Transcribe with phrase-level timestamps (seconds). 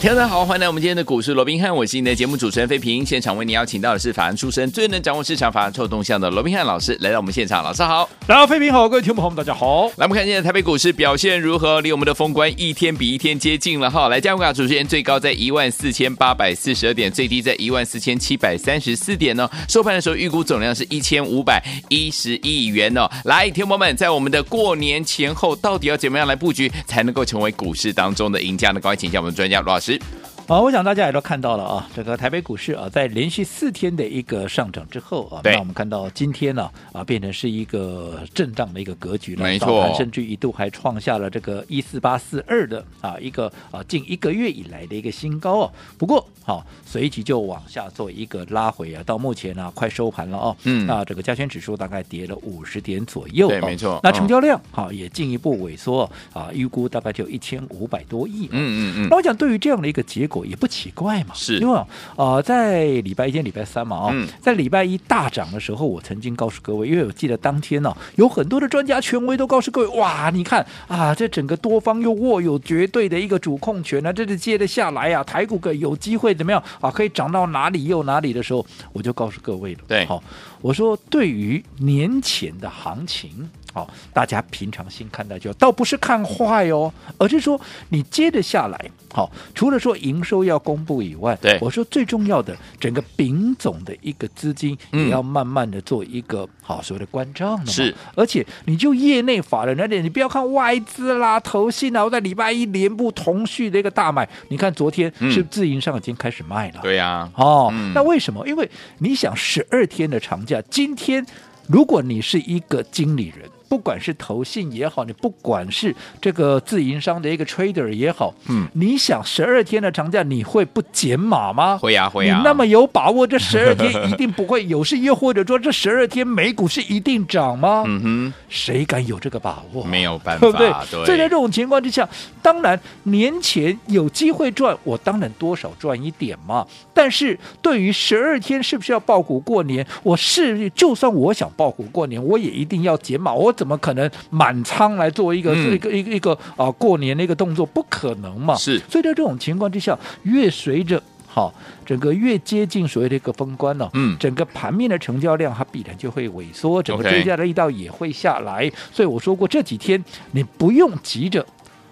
[0.00, 3.04] 听众好，欢迎来我们今天的股市罗宾汉，我是你的节目主持人费平。
[3.04, 7.62] 现场为你邀请到的是法案出身、最能掌握市场法案臭动向的罗宾汉老师，来到我们现场。
[7.62, 9.88] 老师好，来到费平好，各位听众朋友们大家好。
[9.96, 11.82] 来，我们看今天台北股市表现如何？
[11.82, 14.08] 离我们的封关一天比一天接近了哈。
[14.08, 19.46] 来，加权主持人最高在一万四千八百四十二点，最低在一万四千七百三十四点呢。
[19.68, 23.06] 收盘的时候预估总量是一千五百一十亿元哦。
[23.26, 28.80] 来，听众们，在我们的过年前后，到底要怎么样来布局，才能够成为股市当中的赢家呢？
[28.80, 29.89] 赶快请教我们专家罗老师。
[29.90, 30.19] Merci.
[30.50, 45.72] 好，我想大家也都看到了啊，这个台北股市啊，在连续四天的一个上涨之后啊，那我们看到今天呢啊，变成是一个震荡的一个格局了，没错，甚至一度还创下了这个一四八四二的啊一个啊近一个月以来的一个新高哦。
[45.96, 54.00] 不过好，随即就往下做一个拉回啊，到目前呢快收盘了哦，嗯，那这个加权指数大概跌了五十点左右，对，没错。
[54.02, 59.08] 那成交量好也进一步萎缩啊，预估大概就一千五百多亿，嗯嗯嗯。
[59.08, 60.39] 那我想对于这样的一个结果。
[60.44, 61.58] 也不奇怪嘛，是。
[61.58, 61.80] 因为
[62.16, 80.22] 呃，在礼拜一、天礼拜三嘛，啊、哦嗯，在礼拜一大涨的时候，我曾经告诉各位，因为我记得当天呢、哦，有很多的专家权威都告诉各位，哇，你看啊，这整个多方又握有绝对的一个主控权啊，这是接得下来啊，台股可有机会怎么样啊，可以涨到哪里又哪里的时候，我就告诉各位了，对，好，
[80.60, 83.48] 我说对于年前的行情。
[83.72, 108.44] 哦，大家平常心看待就好，倒不是看坏哦，而是说你接着下来，好，除了说营收要公布以外，对，我说最重要的，整个丙总的一个资金也要慢慢的做一个、嗯、好所谓的关账是，而且你就业内法人那点，你不要看外资啦、投信啊，我在礼拜一连部同续的一个大买，你看昨天是自营商已经开始卖了，对呀，哦，那为什么？
[108.48, 108.68] 因为
[108.98, 111.24] 你想十二天的长今天
[111.66, 113.59] 如果你是一个经理人。
[113.70, 121.78] 不管是投信也好，你不管是这个自营商的一个 trader 也好，嗯，你想十二天的长假，你会不减码吗？
[121.78, 122.36] 会呀，会呀。
[122.36, 127.84] 你那么有把握这十二天 一定不会有事，又或者说这十二天美股是一定涨吗？
[127.86, 129.84] 嗯哼，谁敢有这个把握？
[129.84, 130.68] 没有办法，对不对？
[130.90, 131.06] 对。
[131.06, 132.08] 所以在这种情况之下，
[132.42, 136.66] 当然年前有机会赚，我当然多少赚一点嘛。
[136.92, 143.32] 但是对于十二天是不是要抱股过年，我是就算我想抱股过年，我也一定要减码。
[143.32, 143.54] 我。
[143.60, 147.66] 怎么可能满仓来做一个、嗯、一个一个一个啊过年的一个动作？
[147.66, 148.54] 不可能嘛！
[148.54, 151.52] 是，所以在这种情况之下，越随着好
[151.84, 158.72] 整个越接近所谓的一个封关了、哦，嗯，整个盘面的成交量它必然就会萎缩，整个追加的力道也会下来。
[158.90, 161.44] 所以我说过这几天你不用急着。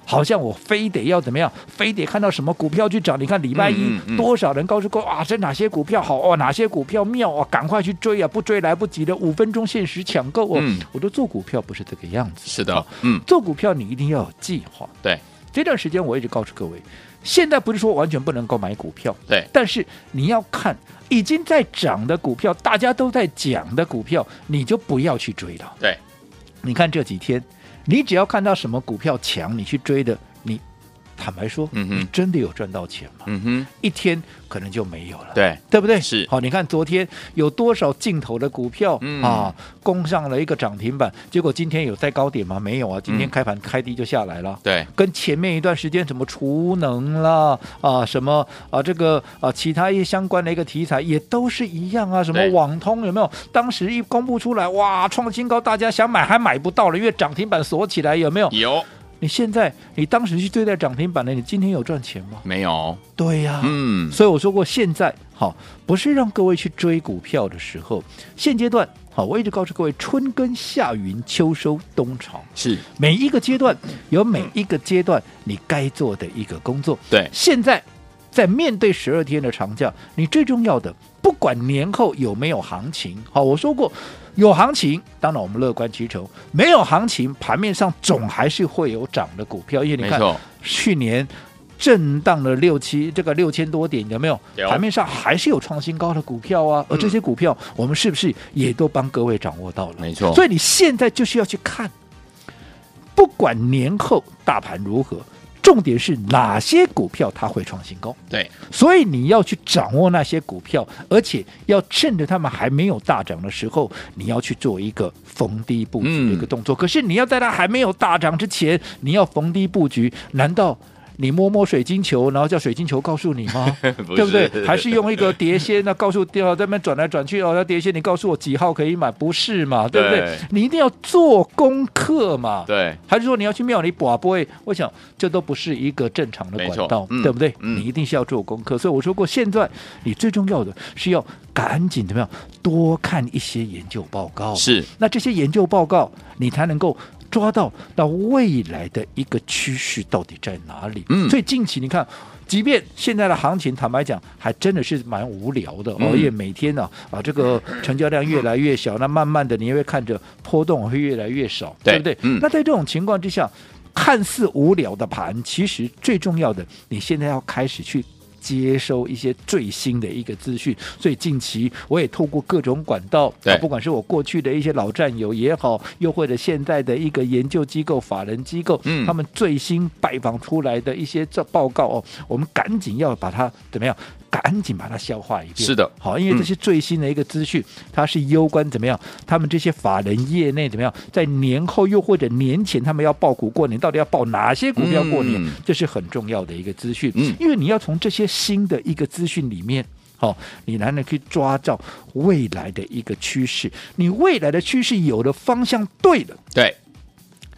[0.09, 3.21] 好像我非得要怎么样，非得看到什么股票去涨？
[3.21, 10.59] 你看礼拜一多少人告诉过啊，这哪些股票好哦，哪些股票妙啊，赶快去追啊，不追来不及的，五分钟限时抢购哦。
[10.63, 12.49] 嗯，我都做股票不是这个样子。
[12.49, 14.89] 是的，嗯，做股票你一定要有计划。
[15.03, 15.19] 对，
[15.53, 16.83] 这段时间我一直告诉各位，
[17.23, 20.75] 现在不是说完全不能够买股票，对，但是你要看
[21.11, 25.71] 已经在涨的股票，大家都在讲的股票，你就不要去追了。
[25.79, 25.95] 对，
[26.63, 27.45] 你看这几天。
[27.91, 30.16] 你只要看到什么股票强，你去追的，
[31.19, 33.25] 坦白说，嗯哼，你真的有赚到钱吗？
[33.27, 36.01] 嗯哼，一天可能就没有了，对，对不对？
[36.01, 36.27] 是。
[36.31, 42.59] 好，你看昨天有多少进头的股票、嗯、啊，攻上了一个涨停板，结果今天有再高点吗？
[42.61, 44.59] 没有啊，今天开盘开低就下来了。
[44.62, 53.31] 对、嗯，跟前面一段时间什么储能啦啊，什么啊这个啊其他一些相关的一个题材也都是一样啊，什么网通有没有？
[53.53, 58.49] 当时一公布出来，哇，创新高，大家想买还买不到了，因为涨停板锁起来，有没有？
[58.53, 58.84] 有。
[59.21, 62.39] 你现在，你当时去对待涨停板的，你今天有赚钱吗？
[62.45, 62.97] 没有。
[63.17, 65.56] 对呀、啊，嗯，所以我说过，现在好
[65.87, 68.03] 不是让各位去追股票的时候，
[68.37, 73.77] 现阶段好，我一直告诉各位，春耕夏耘秋收冬藏，是每一个阶段
[74.10, 76.97] 有每一个阶段你该做的一个工作。
[77.10, 77.83] 对，现在
[78.39, 83.91] 在面对十二天的长假，你最重要的，不管年后有没有行情，好，我说过。
[84.37, 89.83] 有行情，当然我们乐观其成；没有行情，盘面上总还是会有涨的股票。
[89.83, 90.21] 因为你看，
[90.63, 91.27] 去年
[91.77, 94.39] 震荡了六七，这个六千多点，有没有？
[94.69, 96.87] 盘面上还是有创新高的股票啊。
[96.89, 99.95] 而这些股票，我们是不是也都帮各位掌握到了？
[99.99, 100.33] 没错。
[100.33, 101.91] 所以你现在就是要去看，
[103.17, 105.21] 不管年后大盘如何。
[105.68, 108.16] 重点是哪些股票它会创新高？
[108.30, 116.74] 对，所以你要去掌握那些股票，而且要趁着他们还没有大涨的时候，你要去做一个逢低布局的一个动作。
[116.74, 120.78] 嗯、可是你要在它还没有大涨之前，你要逢低布局，难道？
[121.20, 123.76] 你摸摸水晶球，然后叫水晶球告诉你吗？
[124.06, 124.48] 不对不对？
[124.65, 129.10] 还是用一个碟仙那告诉电话在那边转来转去哦，那碟仙你告诉我几号可以买？
[129.10, 129.88] 不是嘛？
[129.88, 130.20] 对不对？
[130.20, 132.62] 对你一定要做功课嘛？
[132.68, 132.97] 对。
[133.09, 134.38] 还是说你要去庙里卜卜？
[134.65, 137.53] 我想这都不是一个正常的管道，嗯、对不对？
[137.60, 138.78] 嗯、你一定是要做功课。
[138.78, 139.68] 所以我说过，现在
[140.04, 142.30] 你最重要的是要赶紧怎么样？
[142.62, 144.54] 多看一些研究报告。
[144.54, 144.84] 是。
[144.98, 146.97] 那这些研究报告，你才能够。
[147.39, 151.05] 抓到那未来的一个趋势到底在哪里？
[151.09, 152.05] 嗯，所以近期你看，
[152.49, 155.93] 即便现在的行情，坦白讲，还真的是蛮无聊的。
[156.01, 162.19] 哦，也每天呢，啊，这个成交量越来越小，那慢慢的你也会看着波动会越来越少，对，对不对？
[162.23, 163.49] 嗯，那在这种情况之下，
[163.95, 168.05] 看似无聊的盘，其实最重要的，你现在要开始去。
[168.41, 183.97] 接收一些最新的一个资讯，所以近期我也透过各种管道，对，不管是我过去的一些老战友也好，又或者现在的一个研究机构、法人机构，嗯，他们最新拜访出来的一些这报告哦，我们赶紧要把它怎么样？
[184.30, 185.57] 赶紧把它消化一遍。
[185.57, 188.98] 是的，好，因为这些最新的一个资讯，嗯、它是攸关怎么样？
[189.27, 190.92] 他们这些法人业内怎么样？
[191.13, 195.42] 在年后又或者年前，他们要报股过年，到底要报哪些股票过年？
[195.42, 197.10] 嗯、这是很重要的一个资讯。
[197.15, 199.84] 嗯，因为你要从这些新的一个资讯里面，
[200.16, 201.80] 好，你才能去抓到
[202.15, 203.71] 未来的一个趋势。
[203.97, 206.75] 你未来的趋势有了方向，对了，对。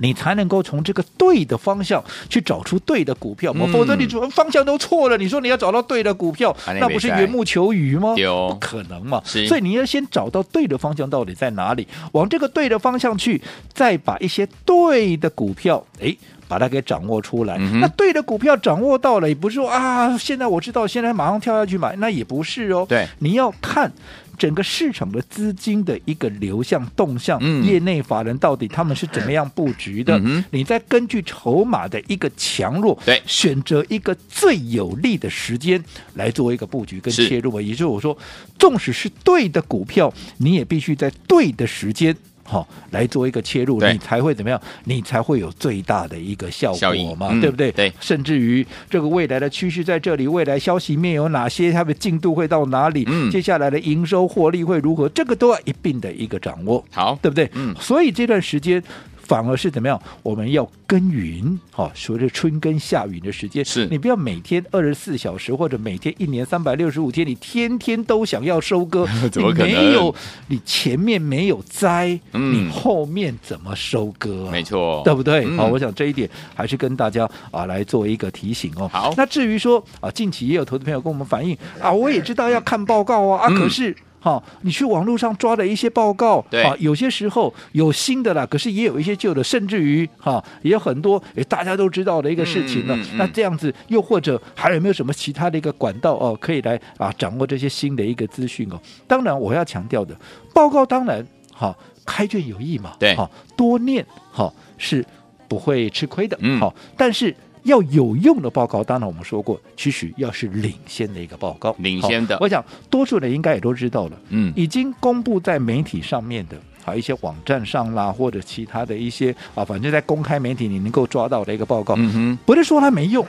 [0.00, 5.16] 你才能够从这个对的方向去找出对的股票嘛，否则你方向都错了。
[5.16, 8.14] 你说你要找到对的股票，那不是缘木求鱼吗？
[8.48, 9.22] 不可能嘛。
[9.24, 13.40] 所以你要先找到对的方向到底在哪里，往这个对的方向去，
[13.72, 16.16] 再把一些对的股票，诶，
[16.48, 17.56] 把它给掌握出来。
[17.58, 22.86] 那对的股票掌握到了，也不是说啊，现在我知道，现在马上跳下去买，那也不是哦。
[22.88, 23.92] 对，你要看。
[24.40, 30.18] 整个市场的资金的一个流向动向，嗯、业内法人到底他们是怎么样布局的？
[30.24, 35.84] 嗯、你再根据筹码的一个强弱，对，选择一个最有利的时间
[36.14, 37.60] 来做一个布局跟切入。
[37.60, 38.16] 是也就是我说，
[38.58, 42.16] 纵使是对的股票，你也必须在对的时间。
[42.50, 44.60] 好，来做一个切入，你才会怎么样？
[44.84, 47.70] 你才会有最大的一个效果嘛，嗯、对不对？
[47.70, 51.70] 对，甚至于这个未来的趋势在这里，未来消息面有哪些？
[51.70, 53.04] 它的进度会到哪里？
[53.06, 55.08] 嗯，接下来的营收获利会如何？
[55.10, 57.48] 这个都要一并的一个掌握，好，对不对？
[57.54, 58.82] 嗯，所以这段时间。
[59.30, 60.02] 反而是怎么样？
[60.24, 69.68] 我们要耕耘，哈，随着春耕夏耘的时间，是你不要每天二十四小时，或者每天一年三百六十五天，你天天都想要收割， 怎么可能？
[69.68, 70.12] 没有，
[70.48, 74.50] 你前面没有栽，嗯、你后面怎么收割、啊？
[74.50, 75.46] 没错，对不对？
[75.56, 78.90] 好、嗯，我想这一点还是跟大家啊来做一个提醒哦。
[78.92, 83.94] 好，那至于说啊，近期也有投资朋友跟我们反映啊，我也知道要看报告啊，啊，可是。
[84.20, 92.94] 嗯好，你去网络上抓的一些报告，对啊，有些时候有新的啦，可是也有一些旧的，甚至于哈，也有很多诶，大家都知道的一个事情了。
[92.94, 98.78] 嗯嗯嗯、那这样子，又或者还有没有什么其他的一个管道哦，可以来啊掌握这些新的一个资讯哦？
[99.06, 100.14] 当然，我要强调的，
[100.52, 101.74] 报告当然好，
[102.04, 105.02] 开卷有益嘛，对，好，多念好是
[105.48, 107.34] 不会吃亏的，嗯，好，但是。
[107.64, 112.36] 要有用的报告，当然我们说过，其实要是领先的一个报告，领先的。
[112.40, 123.26] 我想多数人应该也都知道了，嗯，已经公布在媒体上面的，还有一些网站上啦，或者其他的一些啊，反正在公开媒体你能够抓到的一个报告，嗯哼，不是说它没用，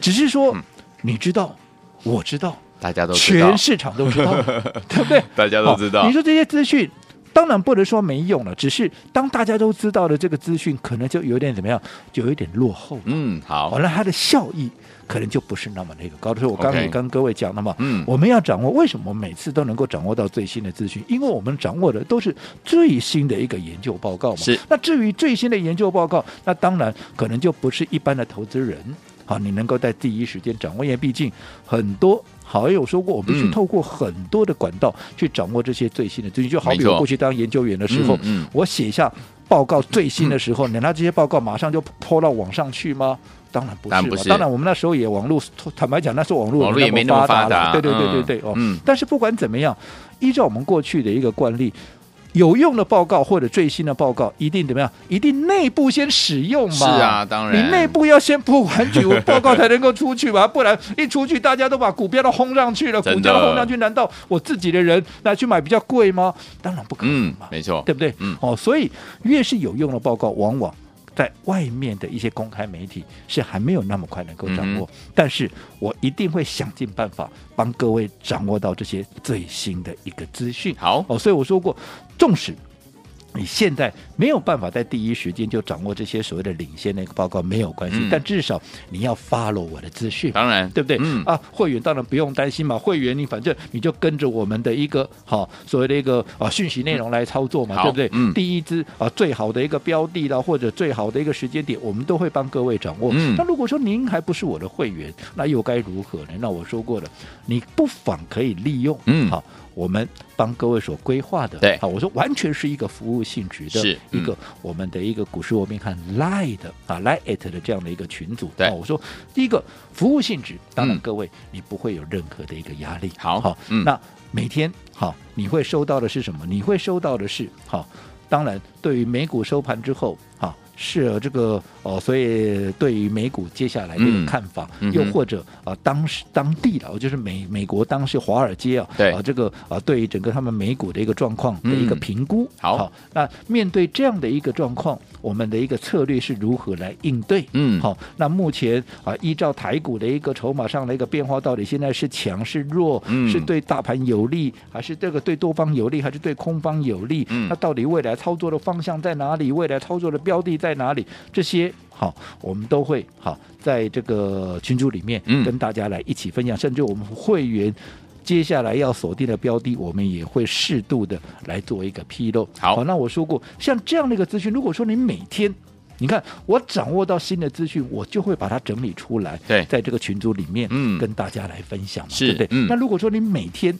[0.00, 0.56] 只是说
[1.02, 1.54] 你知道，
[2.02, 4.32] 我知道，大家都知道，全市场都知道，
[4.88, 5.22] 对不对？
[5.36, 6.06] 大家都知道。
[6.06, 6.90] 你说这些资讯。
[7.32, 11.80] 当然不能说没用了，只是当大家都知道的这个资讯，可能就有点怎么样，
[12.12, 12.98] 就有点落后。
[13.04, 14.70] 嗯，好，完了它的效益
[15.06, 16.34] 可能就不是那么那个高。
[16.34, 21.02] 所以我刚才也跟各位讲了嘛，嗯，我们要掌握为什么每次都能够掌握到最新的资讯？
[21.08, 24.36] 因为我们掌握的都是最新的一个研究报告嘛。
[24.36, 24.58] 是。
[24.68, 28.78] 那至于最新的研究报告，那当然可能就不是一般的投资人
[29.24, 31.30] 好，你能够在第一时间掌握，因为毕竟
[31.66, 32.24] 很多。
[32.50, 36.50] 好，有说过，我们必须透过很多的管道去掌握这些最新的资讯。
[36.50, 38.18] 就好比我过去当研究员的时候，
[38.54, 39.12] 我写下
[39.46, 43.18] 报告最新的时候，难道这些报告马上就抛到网上去吗？
[43.52, 44.02] 当然不是嘛。
[44.02, 45.42] 当然，当然我们那时候也网络，
[45.76, 47.72] 坦白讲，那时候网络网络也没那么发达。
[47.72, 48.54] 对对对对对，哦。
[48.56, 48.78] 嗯。
[48.82, 49.76] 但是不管怎么样，
[50.18, 51.70] 依照我们过去的一个惯例。
[52.32, 54.90] 有用的报告或者最新的报告，一定怎么样？
[55.08, 56.76] 一定内部先使用嘛？
[56.76, 66.34] 是啊，当然，你内部要先铺完局，报告才能够出去嘛，不然一出去，大家都把股票都轰上去了，股价轰上去，难道我自己的人来去买比较贵吗？
[66.60, 68.14] 当然不可能嘛，嗯、没错，对不对？
[68.18, 68.90] 嗯，哦，所以
[69.22, 70.72] 越是有用的报告，往往。
[71.18, 80.72] 在外面的一些公开媒体是还没有那么快能够掌握，嗯、但是我一定会想尽办法帮各位掌握到这些最新的一个资讯。
[80.78, 81.76] 好哦，所以我说过，
[82.16, 82.54] 纵使。
[83.34, 90.96] 你现在没有办法在第一时间就掌握这些所谓的领先的一个报告，没有关系，嗯、但至少你要 follow 我的资讯，当然，对不对？
[91.00, 98.10] 嗯啊，会员当然不用担心嘛，会员你反正你就跟着我们的一个好所谓的一个啊讯息内容来操作嘛，嗯、对不对？
[98.12, 103.12] 嗯，第一支啊最好的一个标的啦，或者最好的一个时间点，我们都会帮各位掌握。
[103.14, 106.30] 嗯，那如果说您还不是我的会员，那又该如何呢？
[106.40, 107.08] 那我说过了，
[107.46, 109.44] 你不妨可以利用嗯好。
[109.78, 119.00] 我们帮各位所规划的，对，好，我说完全是一个服务性质的，一个我们的一个股市罗宾汉 Line 的啊 Line 的这样的一个群组，对，我说
[119.32, 123.96] 第一个服务性质，当然各位你不会有任何的一个压力，好，好，那
[124.32, 126.44] 每天好，你会收到的是什么？
[126.44, 127.88] 你会收到的是好，
[128.28, 130.56] 当然对于美股收盘之后，好。
[130.80, 147.48] 是这个哦，所以对于美股接下来的一个看法，嗯、又或者啊，当时当地的，就是美美国当时华尔街啊，对啊，这个啊，对于整个他们美股的一个状况的一个评估，嗯、好，好，那面对这样的一个状况，我们的一个策略是如何来应对？
[147.52, 153.02] 嗯，好，那目前啊，依照台股的一个筹码上的一个变化，到底现在是强是弱？
[153.06, 157.26] 嗯，是对大盘有利，还是这个对多方有利，还是对空方有利？
[157.30, 159.50] 嗯，那到底未来操作的方向在哪里？
[159.50, 161.06] 未来操作的标的在哪里？
[161.32, 167.74] 这些好，我们都会好在这个群组里面跟大家来一起分享，嗯、甚至我们会员
[168.22, 172.48] 接下来要锁定的标的，我们也会适度的来做一个披露。
[172.58, 175.52] 好，好，那我说过，像这样的一个资讯，如果说你每天，
[175.98, 182.46] 你看我掌握到新的资讯，我就会把它整理出来，对，在这个群组里面，嗯，跟大家来分享对不对？
[182.52, 183.76] 嗯、那如果说你每天，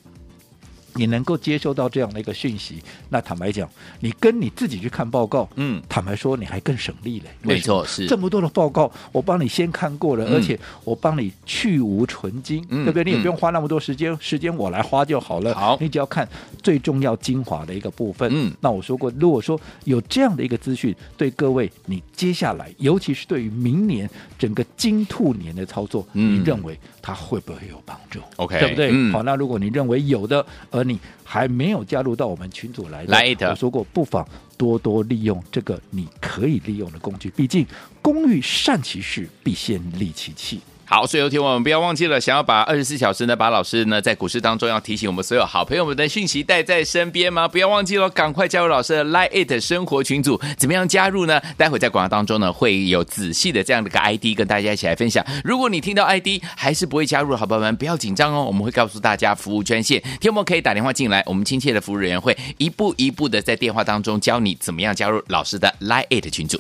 [0.98, 7.26] 你能够接收到这样的一个讯息，那坦白讲，你跟你自己去看报告，嗯，坦白说你还更省力嘞。
[7.40, 13.04] 没错，是这么多的报告，我帮你先看过了，嗯、而且我帮你去无存菁，嗯、对不对？
[13.04, 15.54] 你也不用花那么多时间，嗯、时间我来花就好了。
[15.54, 16.28] 好，你只要看
[16.60, 18.28] 最重要精华的一个部分。
[18.32, 28.90] 嗯，那我说过，如果说有这样的一个资讯，对各位，你接下来，尤其是对于明年整个金兔年的操作，嗯、你认为它会不会有帮助？OK，对不对？
[28.92, 34.26] 嗯、好，那如果你认为有的，而你还没有加入到我们群组来的，来的，我说过，不妨
[34.56, 37.30] 多多利用这个你可以利用的工具。
[37.30, 37.66] 毕竟，
[38.00, 40.60] 工欲善其事，必先利其器。
[40.90, 47.46] 好，所以有听我们不要忘记了，想要把二十四小时呢，把老师呢在股市当中要提醒我们所有好朋友们的讯息带在身边吗？
[47.46, 50.40] 不要忘记了，赶快加入老师的 Line It 生活群组。
[50.56, 51.38] 怎么样加入呢？
[51.58, 55.22] 待会在广告当中呢，会有仔细的这样的一个 ID 跟大家一起来分享。
[55.44, 66.58] 如果你听到 ID 还是不会加入好朋友们，不要紧张哦，我们会告诉大家服务专线，听我们可以打电话进来，我们亲切的服务人员会一步一步的在电话当中教你怎么样加入老师的 Line It 群组。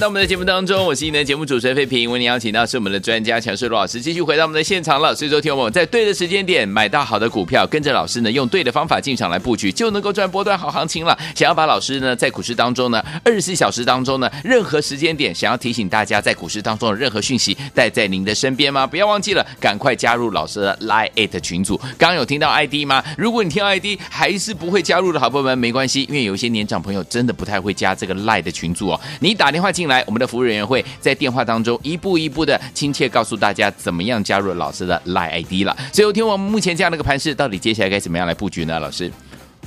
[0.00, 5.14] 到我们的节目当中，我是你的节目主持人费平，为您邀请到是我们的专家强势罗老师，继续回到我们的现场了。
[5.14, 11.14] 所以说，听我们在对的时间点买到好的股票，跟着老师呢，用对的方法进场来布局，就能够赚波段好行情了。
[11.34, 18.86] 想要把老师呢在股市当中呢，二十四小时当中呢，任何时间点想要提醒大家在股市当中的任何讯息带在您的身边吗？
[18.86, 21.76] 不要忘记了，赶快加入老师的 Line It 群组。
[21.98, 23.04] 刚刚有听到 ID 吗？
[23.18, 28.98] 如果你听到 ID 还是不会加入的好朋友们，没关系，因为有一些年长朋友真的不太会加这个 Line 的群组哦。
[29.20, 35.76] 你打电话进来来，我们的服务人员会在电话当中一步一步的亲切告诉大家怎么样加入老师的 Line ID 了。
[35.92, 38.80] 所以，听我们目前这样的一个盘势，到底接下来该怎么样来布局呢？
[38.80, 39.12] 老师？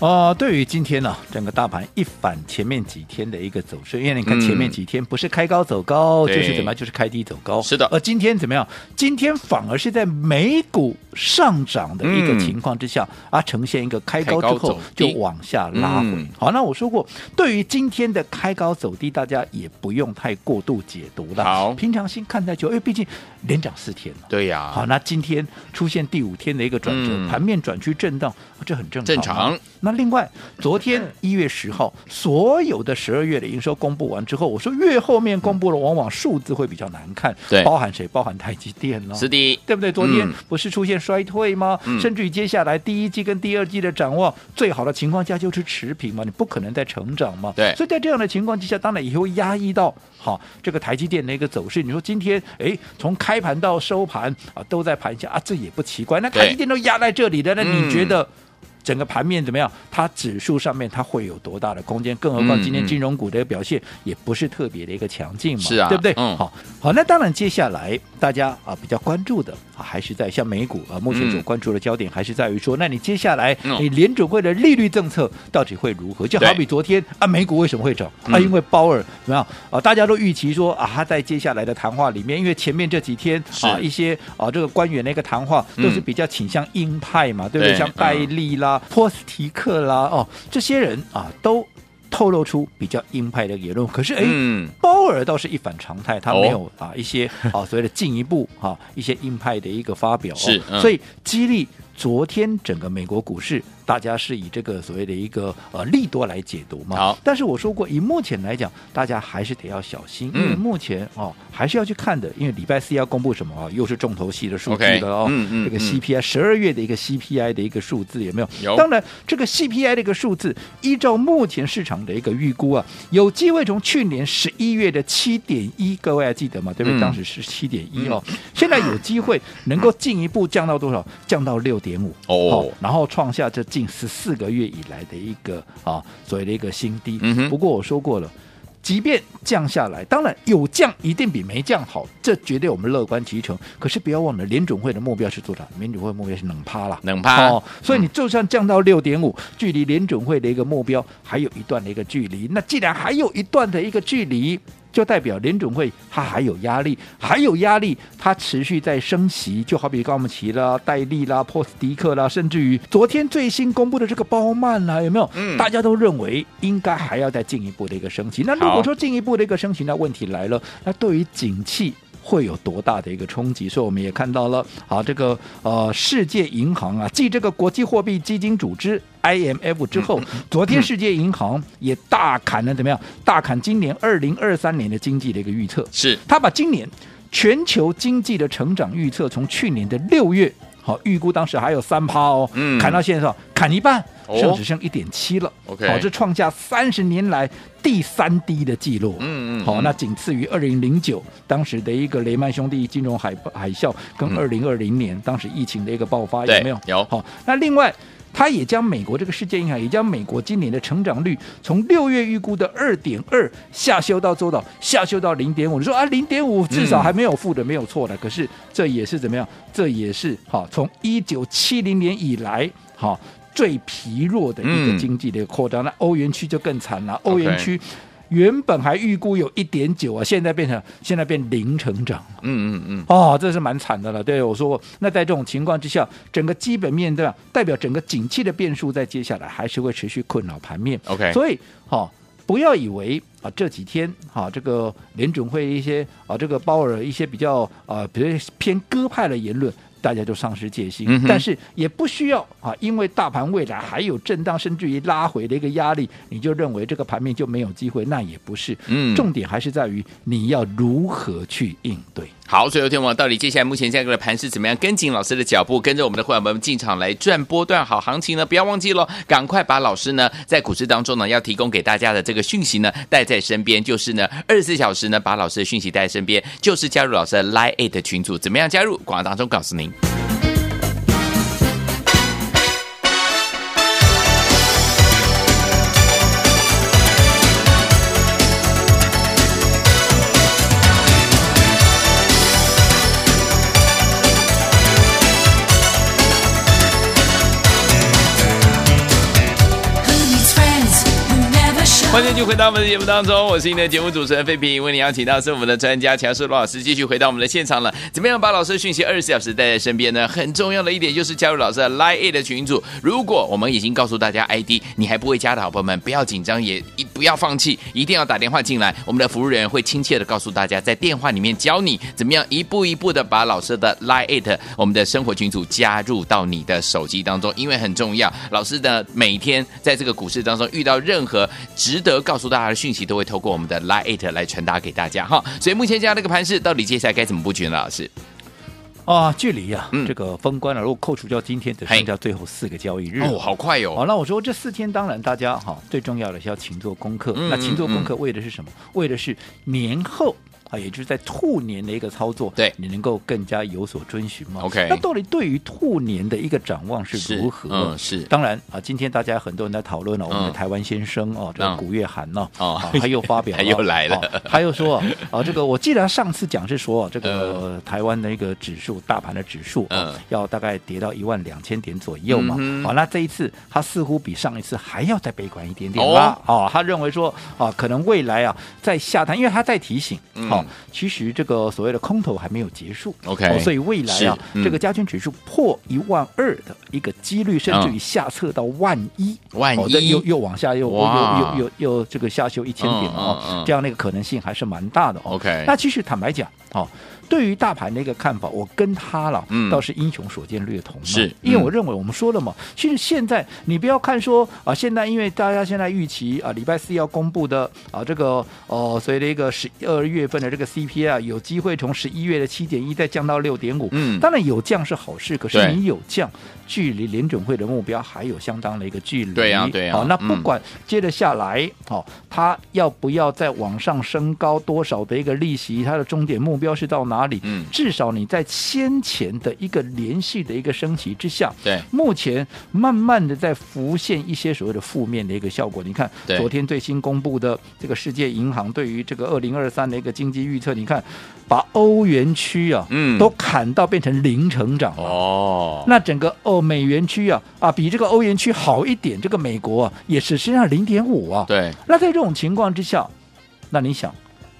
[0.03, 7.61] 啊、呃，对于今天呢、啊，整个大盘一反前面几天的一个走势，因为你看前面几天不是开高走高，嗯、就是怎么样，就是开低走高。
[7.61, 7.87] 是的。
[7.89, 8.67] 而今天怎么样？
[8.97, 16.07] 今天反而是在美股上涨的一个情况之下，嗯、啊，呈现一个开高之后就往下拉回。
[16.07, 21.45] 嗯、好，那我说过，对于今天的开高走低，大家也不用太过度解读了。
[21.45, 23.07] 好，平常心看待就，因为毕竟
[23.43, 24.27] 连涨四天了。
[24.27, 24.69] 对呀。
[24.73, 28.33] 好，那今天出现第五天的一个转折，嗯、盘面转趋震荡，
[28.65, 29.15] 这很正常。
[29.15, 29.57] 正常。
[29.79, 38.07] 那另外，昨天一月十号，所有的十二月的营收公布完之后，我说月后面公布了往往数字会比较难看，对，包含谁？
[38.07, 39.91] 包含台积电哦，是的，对不对？
[39.91, 41.79] 昨天不是出现衰退吗？
[41.85, 47.73] 嗯、甚至于接下来第一季跟第二季的展望，最好的情况下就是持平嘛，你不可能再成长嘛，对。
[47.75, 51.81] 所以在这样的情况之下，当然也会压抑到好这个台积电的一个走势。
[51.81, 56.19] 你说今天哎，从开盘到收盘啊，都在盘下啊，这也不奇怪。
[56.19, 58.27] 那台积电都压在这里的，那你觉得？
[58.83, 59.71] 整个盘面怎么样？
[59.89, 62.15] 它指数上面它会有多大的空间？
[62.17, 66.13] 更何况今天金融股的表现也不是特别的一个强劲嘛，是啊，对不对？
[66.17, 76.25] 嗯，好，好，那当然接下来大家啊比较关注的啊还是在像美股啊，目前所关注的焦点还是在于说，嗯、那你接下来你联准会的利率政策到底会如何？
[76.25, 78.09] 就好比昨天啊，美股为什么会涨？
[78.23, 79.81] 啊，因为鲍尔怎么样啊？
[79.81, 87.77] 大家都预期说啊，他在接下来的谈话里面，因为前面这几天啊一些啊这个官员的一个谈话都是比较倾向鹰派嘛，嗯、对不对？
[87.77, 89.49] 像戴利啦、嗯、波斯提。
[89.53, 91.67] 克啦哦，这些人啊都
[92.13, 94.23] 透露出比较鹰派的言论，可是哎，
[94.79, 103.61] 鲍、嗯、尔倒是一反常态，他没有啊一些啊所谓的进一步啊一些鹰派的一个发表，是，嗯、所以激励昨天整个美国股市。
[103.85, 106.95] 大家是以这个所谓的一个呃利多来解读嘛？
[106.95, 113.69] 好，但是我说过，以目前来讲，大家还是得要小心，因为目前哦还是要去看的，因为礼拜四要公布什么啊？
[113.71, 115.25] 又是重头戏的数据了哦。
[115.29, 118.49] 嗯嗯，这个 CPI 十二月的一个 CPI 的一个数字有没有？
[118.61, 118.75] 有。
[118.77, 126.71] 当然，这个 CPI 的一个数字，依照目前市场的一个预估啊，有机会从去年十一月的七点一，各位还记得吗？
[126.73, 127.01] 对不对？
[127.01, 128.23] 当时是七点一哦，
[128.55, 131.05] 现在有机会能够进一步降到多少？
[131.27, 133.61] 降到六点五哦，然后创下这。
[133.73, 137.17] 近十四个月以来的一个啊，所谓的一个新低。
[137.49, 138.31] 不过我说过了，
[138.83, 143.57] 即便降下来，当然有降一定比没降好，这绝对我们乐观其成。
[143.79, 145.67] 可是不要忘了，联准会的目标是多少？
[145.79, 147.63] 联准会目标是两趴了，两趴哦。
[147.81, 152.47] 所以你就算降到六点五，距离联准会的一个目标还有一段的一个距离。
[152.51, 154.59] 那既然还有一段的一个距离，
[154.93, 165.29] 就代表联准会它还有压力，还有压力，它持续在升息，就好比高木奇啦、戴利啦、波斯迪克啦，甚至于昨天最新公布的这个鲍曼啦，有没有？
[165.33, 168.43] 嗯，大家都认为应该还要再进一步的一个升息。
[168.45, 171.93] 那如果说进一步的一个升息，那问题来了，那对于景气。
[172.23, 173.67] 会有多大的一个冲击？
[173.67, 182.99] 所以我们也看到了，啊，这个呃，世界银行啊，继这个国际货币基金组织 IMF 之后，昨天世界银行也大砍了怎么样？
[183.25, 186.87] 大砍今年二零二三年的经济的一个预测，是他把今年
[187.31, 190.51] 全球经济的成长预测从去年的六月，
[190.83, 194.03] 好预估当时还有三趴哦，嗯，砍到现在砍一半。
[194.39, 197.47] 剩只剩一点七了，OK，好，这创下三十年来
[197.83, 206.79] 第三低的记录，嗯嗯，好，那仅次于二零零九当时的一个雷曼兄弟金融海海啸，跟二零二零年当时疫情的一个爆发，有没有？
[206.87, 207.93] 有，好，那另外，
[208.33, 219.47] 他也将美国这个世界银行也将美国今年的成长率从六月预估的二点二下修到周到下修到零点五，你说啊，零点五至少还没有负的，没有错的，可是这也是怎么样？
[219.71, 223.19] 这也是好，从一九七零年以来，好。
[223.55, 227.13] 最疲弱的一个经济的扩张，嗯、那欧元区就更惨了。
[227.21, 227.79] 欧元区
[228.33, 232.25] 原本还预估有一点九啊，现在变成现在变零成长。
[232.41, 234.23] 嗯嗯嗯，哦，这是蛮惨的了。
[234.23, 240.99] 对，我说过，那在这种情况之下，整个基本面对吧，代表整个景气的变数，在接下来还是会持续困扰盘面。
[241.05, 242.11] OK，所以哈、哦，
[242.47, 249.71] 不要以为啊这几天哈、啊、这个联准会一些啊这个鲍尔一些比较啊比较偏鸽派的言论。
[250.03, 258.77] 大家就丧失戒心，嗯、但是也不需要啊，因为大盘未来还有震荡，甚至于拉回的一个压力，你就认为这个盘面就没有机会，那也不是。
[258.87, 262.27] 嗯，重点还是在于你要如何去应对。
[262.45, 264.75] 好，所以有天王到底接下来目前这样的盘是怎么样？
[264.77, 268.45] 跟紧老师的脚步，跟着我们的会员们进场来赚波段好行情呢？
[268.45, 278.97] 不要忘记喽，赶快把老师呢在股市当中呢要提供给大家的这个讯息呢带在身边，就是呢二十四小时呢把老师的讯息带在身边，就是加入老师的 Line IT 群组，怎么样加入？
[278.99, 279.91] 广告当中告诉您。
[302.13, 307.91] 欢迎继续回到我们的节目当中，我是你的节目主持人费平，为你邀请到是我们的专家强势罗老师，继续回到我们的现场了。
[308.11, 310.27] 怎么样把老师的讯息二十四小时带在身边呢？
[310.27, 312.83] 很重要的一点就是加入老师的 Line 的群组。
[313.01, 328.31] 如果我们已经告诉大家 ID，你还不会加的好朋友们，不要紧张，也一不要放弃，一定要打电话进来，我们的服务人员会亲切的告诉大家，在电话里面教你怎么样一步一步的把老师的 Line 我们的生活群组加入到你的手机当中，因为很重要。
[328.51, 335.43] 老师的每天在这个股市当中遇到任何值得告诉大家的讯息，都会透过我们的 Lite 来传达给大家哈。
[335.61, 337.77] 所以目前这样的一个盘势，到底接下来该怎么布局呢？
[337.77, 338.11] 老师？
[339.05, 340.81] 啊，距离呀、啊，嗯、这个封关了。
[340.81, 343.95] 如果扣除掉今天，只剩下最后四个交易日哦，好快哟、哦。
[343.97, 347.33] 好，那我说这四天，当然大家哈，最重要的是要勤做功课。
[347.35, 348.69] 嗯、那勤做功课为的是什么？
[348.73, 349.35] 嗯、为的是
[349.65, 350.33] 年后。
[350.73, 357.69] 啊，也就是在兔年的一个操作，对你能够更加有所遵循嘛？OK，那到底对于兔年的一个展望是如何？
[357.71, 358.23] 嗯，是。
[358.23, 364.97] 当然啊，今天大家很多人在讨论了，我们的台湾先生哦，这个古月涵呢，哦，他又发表，他 又来了，他又说
[365.29, 372.55] 啊，这个我记得他上次讲是说，这个台湾的一个指数，大盘的指数，嗯，要大概跌到一万两千点左右嘛。
[372.83, 376.35] 好，那这一次他似乎比上一次还要再悲观一点点啦。
[376.47, 380.17] 哦，他认为说啊，可能未来啊在下探，因为他在提醒，
[380.49, 381.43] 好，其实这。
[381.43, 395.35] 个所谓的空头还没有结束，OK，、哦、所以未来啊，嗯、这个加权指数破一万二的一个几率，甚至于下测到万一，万一、哦、又又往下又又又又又这个下修一千点哦，这样的一个可能性还是蛮大的哦。
[395.35, 396.87] OK，那其实坦白讲，哦。
[397.33, 401.03] 对于大盘的一个看法，我跟他了，倒是英雄所见略同。
[401.03, 413.89] 是，因为我认为我们说了嘛，其实现在你不要看说啊，现在因为大家现在预期啊，礼拜四要公布的啊，这个哦，所以的一个十二月份的这个 CPI 啊，有机会从十一月的七点一再降到六点五。
[413.93, 416.29] 嗯，当然有降是好事，可是你有降，
[416.67, 419.33] 距离联准会的目标还有相当的一个距离。
[419.33, 419.93] 对呀，对呀。
[419.93, 427.27] 好，那不管接着下来，好，它要不要再往上升高多少的一个利息，它的终点目标是到哪？
[427.27, 427.39] 里？
[427.43, 435.83] 嗯，至少你在先前的一个连续的一个升级之下，对，目前慢慢的在浮现一些所谓的负面的一个效果。
[435.83, 441.01] 你看，昨天最新公布的这个世界银行对于这个二零二三的一个经济预测，你看，
[441.47, 445.83] 把欧元区啊，嗯，都砍到变成零成长哦。
[445.87, 451.45] 那整个欧美元区啊，啊，比这个欧元区好一点，这个美国啊，也只剩下零点五啊。
[451.47, 453.05] 对，那在这种情况之下，
[453.69, 454.13] 那你想，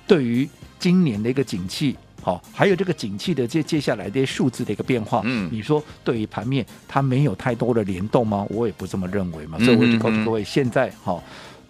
[0.05, 0.47] 对于
[0.77, 1.95] 今年的一个景气？
[2.21, 8.45] 好，还有这个景气的接接下来的数字的一个变化，嗯，你说对于盘面它没有太多的联动吗？
[8.49, 9.59] 我也不这么认为嘛。
[9.59, 11.21] 所以我就告诉各位，现在好，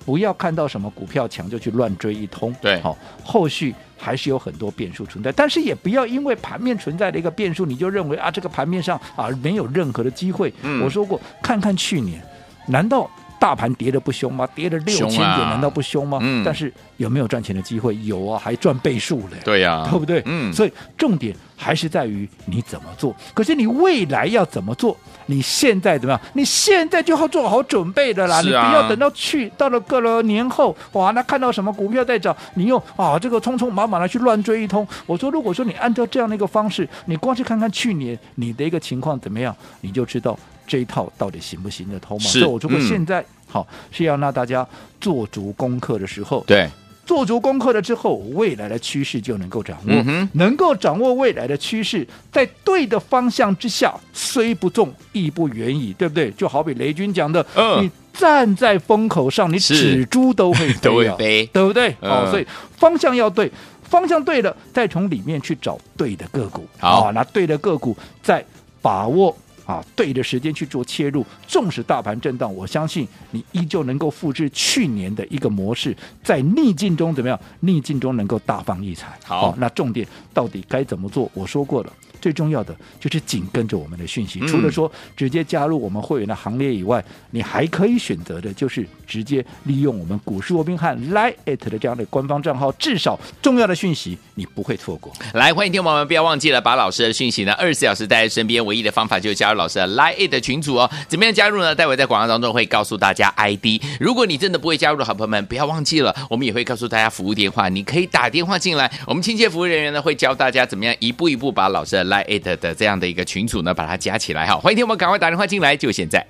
[0.05, 10.53] 不要看到什么股票强就去乱追一通，对，好，后续还是有很多变数存在，但是也不要因为盘面存在的一个变数，你就认为啊，这个盘面上啊没有任何的机会。
[10.83, 12.23] 我说过，看看去年，
[12.67, 13.09] 难道？
[13.43, 14.47] 大盘跌的不凶吗？
[14.55, 16.17] 跌了六千点，难道不凶吗？
[16.21, 16.41] 嗯。
[16.45, 17.93] 但是有没有赚钱的机会？
[18.03, 19.37] 有啊，还赚倍数嘞。
[19.43, 20.21] 对呀，对不对？
[20.25, 20.53] 嗯。
[20.53, 23.15] 所以重点还是在于你怎么做。
[23.33, 24.95] 可是你未来要怎么做？
[25.27, 26.21] 你现在怎么样？
[26.33, 28.41] 你现在就要做好准备的啦。
[28.41, 34.85] 你不要等到去到了个了年后，哇，那看到什么股票在涨，你又啊这个匆匆忙忙的去乱追一通。
[35.05, 40.37] 我说，如果说你按照这样的一个方式，你光去看看去年你的一个情况怎么样，你就知道。
[40.65, 42.23] 这一套到底行不行得通嘛？
[42.23, 44.65] 是，所以我如果现在、嗯、好是要让大家
[45.01, 46.69] 做足功课的时候，对，
[47.05, 56.31] 做足功课了之后，未来的趋势就能够掌握，嗯、能够掌握未来的趋势，在对的方向之下，虽不中，亦不远矣，对不对？
[56.31, 61.89] 就好比雷军讲的，嗯、你站在风口上，你纸猪都会飞、啊， 都会飞，对不对？
[62.01, 63.51] 嗯、哦，所以方向要对，
[63.83, 68.43] 方向对了，再从里面去找对的个股，好，那对的个股再
[68.81, 69.35] 把握。
[69.73, 77.39] 啊，对着时间去做切入，纵使大盘震荡，我相信你依旧能够复制去年的一个模式，在逆境中怎么样？
[77.61, 79.17] 逆境中能够大放异彩。
[79.23, 81.29] 好，哦，那重点到底该怎么做？
[81.33, 81.93] 我说过了。
[82.23, 91.35] 最重要的就是紧跟着我们的讯息，除了说直接加入我们会员的行列以外，你还可以选择的就是直接利用我们股市罗宾汉 Line@
[91.69, 95.11] 的这样的官方账号，至少重要的讯息你不会错过。
[95.33, 100.89] 来，欢迎听友们，不要忘记了把老师的讯息呢二十四小时带在身边，唯一的方法就是加入老师的 Line@ 的群组哦。
[101.09, 101.75] 怎么样加入呢？
[101.75, 103.83] 待会在广告当中会告诉大家 ID。
[103.99, 114.55] 如果你真的不会加入的好朋友们，不要忘记了，我们也会告诉大家服务电话，你可以打电话进来，我们亲切服务人员呢会教大家怎么样一步一步把老师的来 it 的这样的一个群组呢，把它加起来哈。
[114.55, 116.23] 欢迎听我们赶快打电话进来，就现在。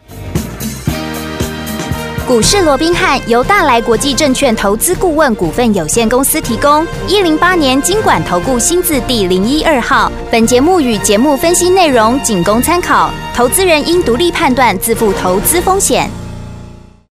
[2.26, 10.10] 股市罗宾汉由大来国际证券投资顾问股份有限公司提供，一零八年金管投顾新字第零一二号。
[10.32, 16.10] 本节目与节目分析内容仅供参考，投资人应独立判断，自负投资风险。